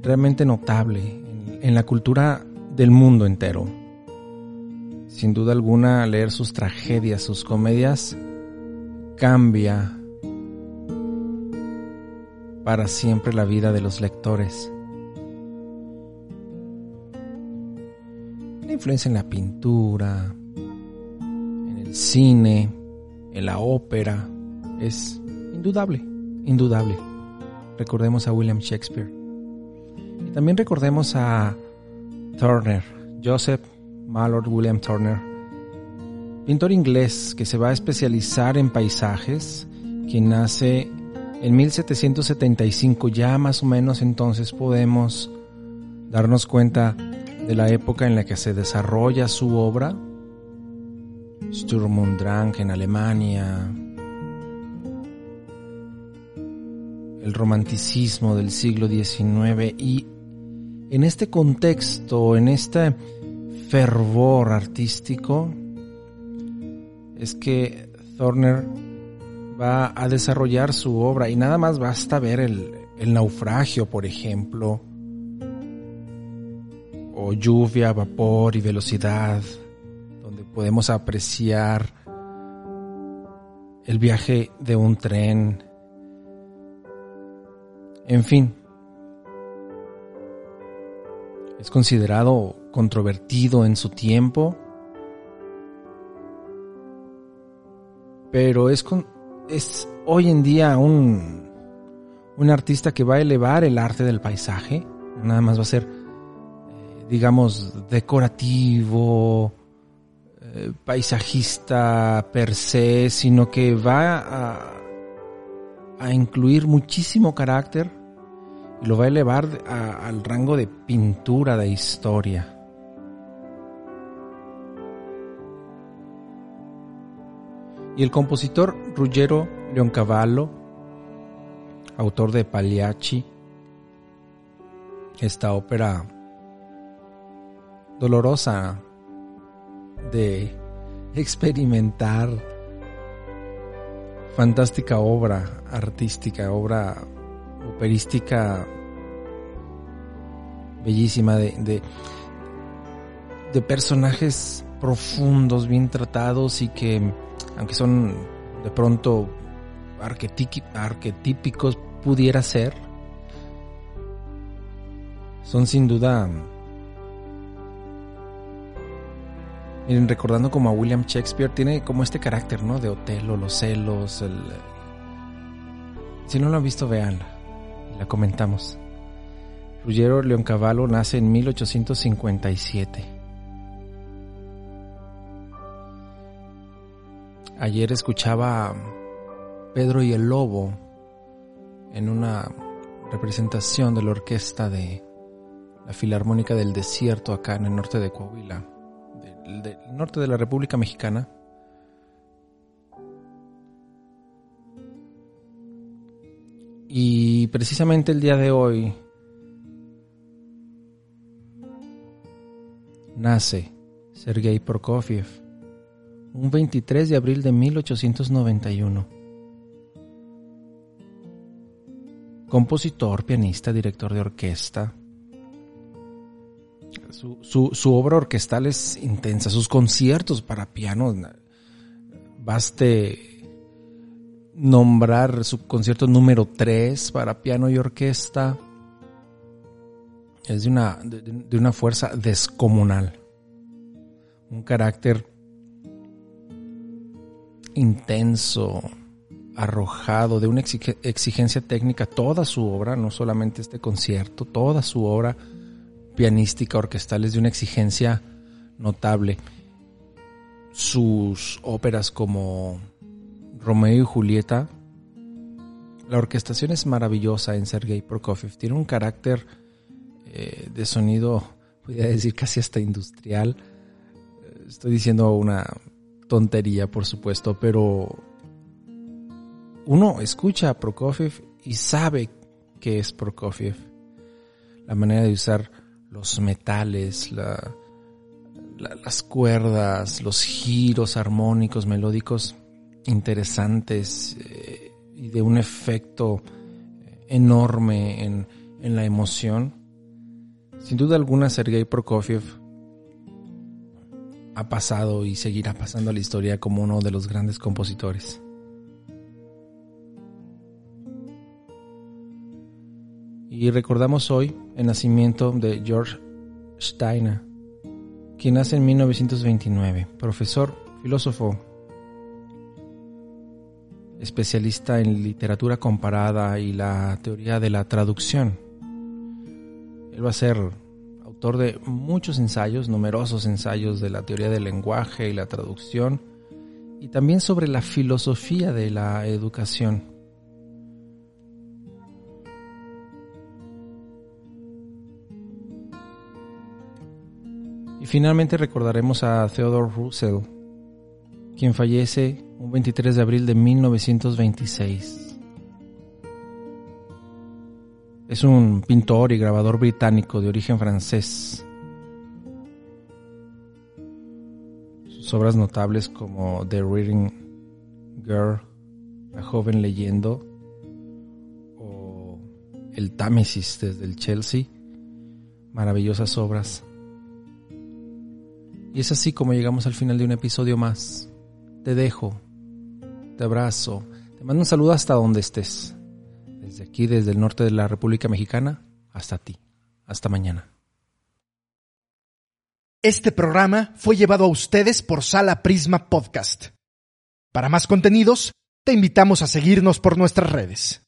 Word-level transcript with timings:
realmente 0.00 0.46
notable 0.46 1.20
en, 1.60 1.74
la 1.74 1.82
cultura 1.82 2.44
del 2.76 2.90
mundo 2.90 3.26
entero. 3.26 3.66
Sin 5.08 5.34
duda 5.34 5.52
alguna, 5.52 6.06
leer 6.06 6.30
sus 6.30 6.52
tragedias, 6.52 7.22
sus 7.22 7.42
comedias, 7.42 8.16
cambia 9.16 9.98
para 12.62 12.86
siempre 12.86 13.32
la 13.32 13.44
vida 13.44 13.72
de 13.72 13.80
los 13.80 14.00
lectores. 14.00 14.72
La 18.64 18.72
influencia 18.72 19.08
en 19.08 19.14
la 19.14 19.28
pintura, 19.28 20.34
cine, 21.98 22.70
en 23.32 23.44
la 23.44 23.58
ópera, 23.58 24.28
es 24.80 25.20
indudable, 25.52 25.98
indudable. 26.44 26.96
Recordemos 27.76 28.28
a 28.28 28.32
William 28.32 28.60
Shakespeare. 28.60 29.12
Y 30.26 30.30
también 30.30 30.56
recordemos 30.56 31.16
a 31.16 31.56
Turner, 32.38 32.84
Joseph 33.22 33.60
Mallord 34.06 34.46
William 34.46 34.78
Turner, 34.78 35.18
pintor 36.46 36.70
inglés 36.70 37.34
que 37.36 37.44
se 37.44 37.58
va 37.58 37.70
a 37.70 37.72
especializar 37.72 38.56
en 38.56 38.70
paisajes, 38.70 39.66
quien 40.08 40.28
nace 40.28 40.88
en 41.42 41.56
1775, 41.56 43.08
ya 43.08 43.36
más 43.38 43.62
o 43.64 43.66
menos 43.66 44.02
entonces 44.02 44.52
podemos 44.52 45.30
darnos 46.10 46.46
cuenta 46.46 46.96
de 47.46 47.54
la 47.56 47.68
época 47.68 48.06
en 48.06 48.14
la 48.14 48.24
que 48.24 48.36
se 48.36 48.54
desarrolla 48.54 49.26
su 49.26 49.56
obra 49.56 49.96
Sturm 51.52 51.98
und 51.98 52.18
Drang 52.18 52.54
en 52.58 52.70
Alemania, 52.70 53.72
el 57.22 57.32
romanticismo 57.34 58.36
del 58.36 58.50
siglo 58.50 58.88
XIX 58.88 59.74
y 59.78 60.06
en 60.90 61.04
este 61.04 61.28
contexto, 61.28 62.36
en 62.36 62.48
este 62.48 62.94
fervor 63.68 64.52
artístico, 64.52 65.52
es 67.16 67.34
que 67.34 67.88
Thorner 68.16 68.66
va 69.60 69.92
a 69.94 70.08
desarrollar 70.08 70.72
su 70.72 70.98
obra 70.98 71.28
y 71.28 71.36
nada 71.36 71.58
más 71.58 71.78
basta 71.78 72.18
ver 72.18 72.40
el, 72.40 72.72
el 72.98 73.12
naufragio, 73.12 73.86
por 73.86 74.06
ejemplo, 74.06 74.80
o 77.14 77.32
lluvia, 77.32 77.92
vapor 77.92 78.56
y 78.56 78.60
velocidad, 78.60 79.42
podemos 80.58 80.90
apreciar 80.90 81.94
el 83.84 84.00
viaje 84.00 84.50
de 84.58 84.74
un 84.74 84.96
tren, 84.96 85.62
en 88.08 88.24
fin. 88.24 88.56
Es 91.60 91.70
considerado 91.70 92.56
controvertido 92.72 93.64
en 93.64 93.76
su 93.76 93.90
tiempo, 93.90 94.56
pero 98.32 98.68
es, 98.68 98.84
es 99.48 99.88
hoy 100.06 100.28
en 100.28 100.42
día 100.42 100.76
un, 100.76 101.52
un 102.36 102.50
artista 102.50 102.92
que 102.92 103.04
va 103.04 103.14
a 103.14 103.20
elevar 103.20 103.62
el 103.62 103.78
arte 103.78 104.02
del 104.02 104.20
paisaje, 104.20 104.84
nada 105.22 105.40
más 105.40 105.56
va 105.56 105.62
a 105.62 105.66
ser, 105.66 105.84
eh, 105.84 107.06
digamos, 107.08 107.88
decorativo, 107.88 109.52
eh, 110.54 110.72
paisajista 110.84 112.26
per 112.32 112.54
se, 112.54 113.10
sino 113.10 113.50
que 113.50 113.74
va 113.74 114.70
a, 116.00 116.12
incluir 116.12 116.66
muchísimo 116.66 117.34
carácter 117.34 117.90
y 118.80 118.86
lo 118.86 118.96
va 118.96 119.04
a 119.04 119.08
elevar 119.08 119.46
al 119.66 120.22
rango 120.24 120.56
de 120.56 120.66
pintura 120.66 121.56
de 121.56 121.68
historia. 121.68 122.54
Y 127.96 128.02
el 128.02 128.10
compositor 128.10 128.76
Ruggero 128.94 129.48
Leoncavallo, 129.74 130.48
autor 131.96 132.30
de 132.30 132.44
Pagliacci, 132.44 133.24
esta 135.20 135.52
ópera 135.52 136.04
dolorosa 137.98 138.80
de 140.10 140.50
experimentar 141.14 142.30
fantástica 144.36 144.98
obra 144.98 145.62
artística, 145.70 146.52
obra 146.52 146.96
operística 147.74 148.66
bellísima 150.84 151.36
de, 151.36 151.82
de, 153.52 153.62
personajes 153.62 154.64
profundos, 154.80 155.66
bien 155.66 155.88
tratados 155.88 156.62
y 156.62 156.68
que, 156.68 157.12
aunque 157.56 157.74
son 157.74 158.14
de 158.62 158.70
pronto 158.70 159.28
arquetípicos, 160.00 161.76
pudiera 162.04 162.42
ser, 162.42 162.74
son 165.42 165.66
sin 165.66 165.88
duda... 165.88 166.28
Miren, 169.88 170.06
recordando 170.06 170.50
como 170.50 170.68
a 170.68 170.72
William 170.72 171.04
Shakespeare, 171.06 171.50
tiene 171.54 171.82
como 171.82 172.02
este 172.02 172.20
carácter, 172.20 172.62
¿no? 172.62 172.78
De 172.78 172.90
Otelo, 172.90 173.38
los 173.38 173.54
celos, 173.54 174.20
el... 174.20 174.38
Si 176.26 176.38
no 176.38 176.50
lo 176.50 176.58
han 176.58 176.62
visto, 176.62 176.86
veanla. 176.86 177.26
La 177.98 178.04
comentamos. 178.04 178.78
Ruggiero 179.84 180.20
Leoncavallo 180.22 180.86
nace 180.86 181.16
en 181.16 181.32
1857. 181.32 183.04
Ayer 187.58 187.90
escuchaba 187.90 188.74
Pedro 189.74 190.02
y 190.02 190.12
el 190.12 190.28
Lobo 190.28 190.74
en 191.94 192.10
una 192.10 192.46
representación 193.10 193.94
de 193.94 194.02
la 194.02 194.10
orquesta 194.10 194.68
de 194.68 195.02
la 195.86 195.94
Filarmónica 195.94 196.54
del 196.54 196.74
Desierto 196.74 197.32
acá 197.32 197.56
en 197.56 197.64
el 197.64 197.74
norte 197.74 197.98
de 197.98 198.10
Coahuila, 198.10 198.64
del, 199.62 199.78
norte 199.92 200.20
de 200.20 200.26
la 200.26 200.36
República 200.36 200.76
Mexicana. 200.76 201.28
Y 206.88 207.46
precisamente 207.48 208.12
el 208.12 208.20
día 208.20 208.36
de 208.36 208.50
hoy 208.50 208.94
nace 213.16 213.72
Sergei 214.12 214.58
Prokofiev, 214.58 215.26
un 216.32 216.50
23 216.50 217.08
de 217.08 217.16
abril 217.16 217.42
de 217.42 217.52
1891. 217.52 219.06
Compositor, 222.48 223.24
pianista, 223.26 223.72
director 223.72 224.14
de 224.14 224.20
orquesta, 224.20 224.94
su, 227.18 227.94
obra 227.94 228.16
orquestal 228.16 228.66
es 228.66 228.96
intensa, 228.96 229.50
sus 229.50 229.68
conciertos 229.68 230.40
para 230.40 230.72
piano, 230.72 231.14
baste 232.38 233.44
nombrar 234.54 235.44
su 235.44 235.66
concierto 235.66 236.06
número 236.06 236.46
3 236.46 237.10
para 237.12 237.42
piano 237.42 237.68
y 237.68 237.78
orquesta, 237.78 238.56
es 240.46 240.62
de 240.62 240.70
una, 240.70 240.98
de 241.02 241.58
una 241.58 241.72
fuerza 241.72 242.12
descomunal, 242.14 243.18
un 244.50 244.62
carácter 244.62 245.26
intenso, 247.74 248.80
arrojado, 249.56 250.38
de 250.38 250.46
una 250.46 250.60
exigencia 250.60 251.60
técnica, 251.60 252.06
toda 252.06 252.44
su 252.44 252.64
obra, 252.64 252.94
no 252.94 253.10
solamente 253.10 253.60
este 253.60 253.80
concierto, 253.80 254.44
toda 254.44 254.82
su 254.82 255.04
obra 255.04 255.36
pianística 256.18 256.76
orquestal 256.78 257.24
es 257.24 257.34
de 257.34 257.38
una 257.38 257.46
exigencia 257.46 258.22
notable. 258.76 259.38
Sus 260.72 261.60
óperas 261.62 262.10
como 262.10 262.80
Romeo 263.60 264.02
y 264.02 264.04
Julieta, 264.04 264.68
la 266.08 266.18
orquestación 266.18 266.72
es 266.72 266.86
maravillosa 266.86 267.54
en 267.54 267.66
Sergei 267.66 268.02
Prokofiev. 268.02 268.56
Tiene 268.56 268.74
un 268.74 268.84
carácter 268.84 269.46
eh, 270.26 270.68
de 270.74 270.86
sonido, 270.86 271.44
podría 271.84 272.08
decir 272.08 272.34
casi 272.34 272.58
hasta 272.58 272.80
industrial. 272.80 273.56
Estoy 274.66 274.90
diciendo 274.90 275.30
una 275.36 275.64
tontería, 276.26 276.90
por 276.90 277.06
supuesto, 277.06 277.60
pero 277.60 278.08
uno 279.86 280.20
escucha 280.20 280.70
a 280.70 280.80
Prokofiev 280.80 281.44
y 281.62 281.74
sabe 281.74 282.28
que 282.80 282.98
es 282.98 283.12
Prokofiev. 283.12 283.76
La 284.84 284.96
manera 284.96 285.22
de 285.22 285.32
usar 285.32 285.70
los 286.10 286.40
metales, 286.40 287.32
las 288.78 289.22
cuerdas, 289.22 290.22
los 290.22 290.42
giros 290.42 291.16
armónicos, 291.16 291.86
melódicos 291.86 292.56
interesantes 293.06 294.36
eh, 294.40 294.92
y 295.14 295.28
de 295.28 295.42
un 295.42 295.58
efecto 295.58 296.42
enorme 297.28 298.24
en, 298.24 298.46
en, 298.80 298.96
la 298.96 299.04
emoción. 299.04 299.74
Sin 300.80 300.96
duda 300.96 301.16
alguna, 301.16 301.50
Sergei 301.50 301.84
Prokofiev 301.84 302.42
ha 304.54 304.68
pasado 304.68 305.24
y 305.24 305.36
seguirá 305.36 305.74
pasando 305.74 306.10
a 306.10 306.12
la 306.12 306.20
historia 306.20 306.58
como 306.58 306.82
uno 306.82 307.00
de 307.00 307.10
los 307.10 307.28
grandes 307.28 307.58
compositores. 307.58 308.40
Y 313.50 313.70
recordamos 313.70 314.30
hoy 314.30 314.54
el 314.76 314.86
nacimiento 314.86 315.52
de 315.52 315.82
George 315.82 316.18
Steiner, 316.78 317.40
quien 318.38 318.54
nace 318.54 318.76
en 318.76 318.84
1929, 318.84 320.06
profesor, 320.18 320.74
filósofo, 321.02 321.58
especialista 324.20 325.00
en 325.00 325.22
literatura 325.22 325.78
comparada 325.78 326.58
y 326.58 326.74
la 326.74 327.18
teoría 327.22 327.58
de 327.58 327.70
la 327.70 327.88
traducción. 327.88 328.58
Él 330.12 330.24
va 330.24 330.30
a 330.30 330.34
ser 330.34 330.58
autor 331.24 331.56
de 331.56 331.80
muchos 331.86 332.38
ensayos, 332.38 332.90
numerosos 332.90 333.46
ensayos 333.46 334.00
de 334.00 334.10
la 334.10 334.22
teoría 334.22 334.50
del 334.50 334.64
lenguaje 334.64 335.30
y 335.30 335.32
la 335.32 335.46
traducción, 335.46 336.20
y 337.00 337.08
también 337.08 337.40
sobre 337.40 337.66
la 337.66 337.80
filosofía 337.80 338.72
de 338.72 338.90
la 338.90 339.26
educación. 339.26 340.17
Finalmente 348.08 348.56
recordaremos 348.56 349.22
a 349.22 349.46
Theodore 349.48 349.92
Russell, 349.94 350.38
quien 351.56 351.74
fallece 351.74 352.42
un 352.58 352.70
23 352.70 353.16
de 353.16 353.22
abril 353.22 353.44
de 353.44 353.54
1926. 353.54 355.38
Es 358.28 358.44
un 358.44 358.82
pintor 358.86 359.32
y 359.32 359.38
grabador 359.38 359.78
británico 359.78 360.40
de 360.40 360.48
origen 360.48 360.78
francés. 360.78 361.64
Sus 365.06 365.34
obras 365.34 365.54
notables 365.54 366.08
como 366.08 366.66
The 366.66 366.82
Reading 366.82 367.28
Girl, 368.24 368.60
La 369.34 369.42
joven 369.42 369.82
leyendo, 369.82 370.46
o 371.78 372.38
El 372.94 373.12
Támesis 373.12 373.78
desde 373.82 374.06
el 374.06 374.16
Chelsea, 374.16 374.64
maravillosas 375.74 376.38
obras. 376.38 376.84
Y 378.98 379.02
es 379.02 379.12
así 379.12 379.32
como 379.32 379.52
llegamos 379.54 379.86
al 379.86 379.94
final 379.94 380.18
de 380.18 380.24
un 380.24 380.32
episodio 380.32 380.76
más. 380.76 381.28
Te 381.84 381.94
dejo, 381.94 382.40
te 383.36 383.44
abrazo, 383.44 384.04
te 384.36 384.42
mando 384.42 384.62
un 384.62 384.66
saludo 384.66 384.90
hasta 384.90 385.14
donde 385.14 385.38
estés. 385.38 385.94
Desde 386.48 386.82
aquí, 386.82 387.06
desde 387.06 387.30
el 387.30 387.38
norte 387.38 387.62
de 387.62 387.70
la 387.70 387.86
República 387.86 388.26
Mexicana, 388.26 388.82
hasta 389.12 389.38
ti. 389.38 389.56
Hasta 390.04 390.28
mañana. 390.28 390.72
Este 393.00 393.30
programa 393.30 393.94
fue 393.94 394.16
llevado 394.16 394.46
a 394.46 394.48
ustedes 394.48 395.00
por 395.00 395.22
Sala 395.22 395.62
Prisma 395.62 396.10
Podcast. 396.10 396.70
Para 397.52 397.68
más 397.68 397.86
contenidos, 397.86 398.50
te 398.82 398.94
invitamos 398.94 399.42
a 399.42 399.46
seguirnos 399.46 400.00
por 400.00 400.18
nuestras 400.18 400.50
redes. 400.50 401.07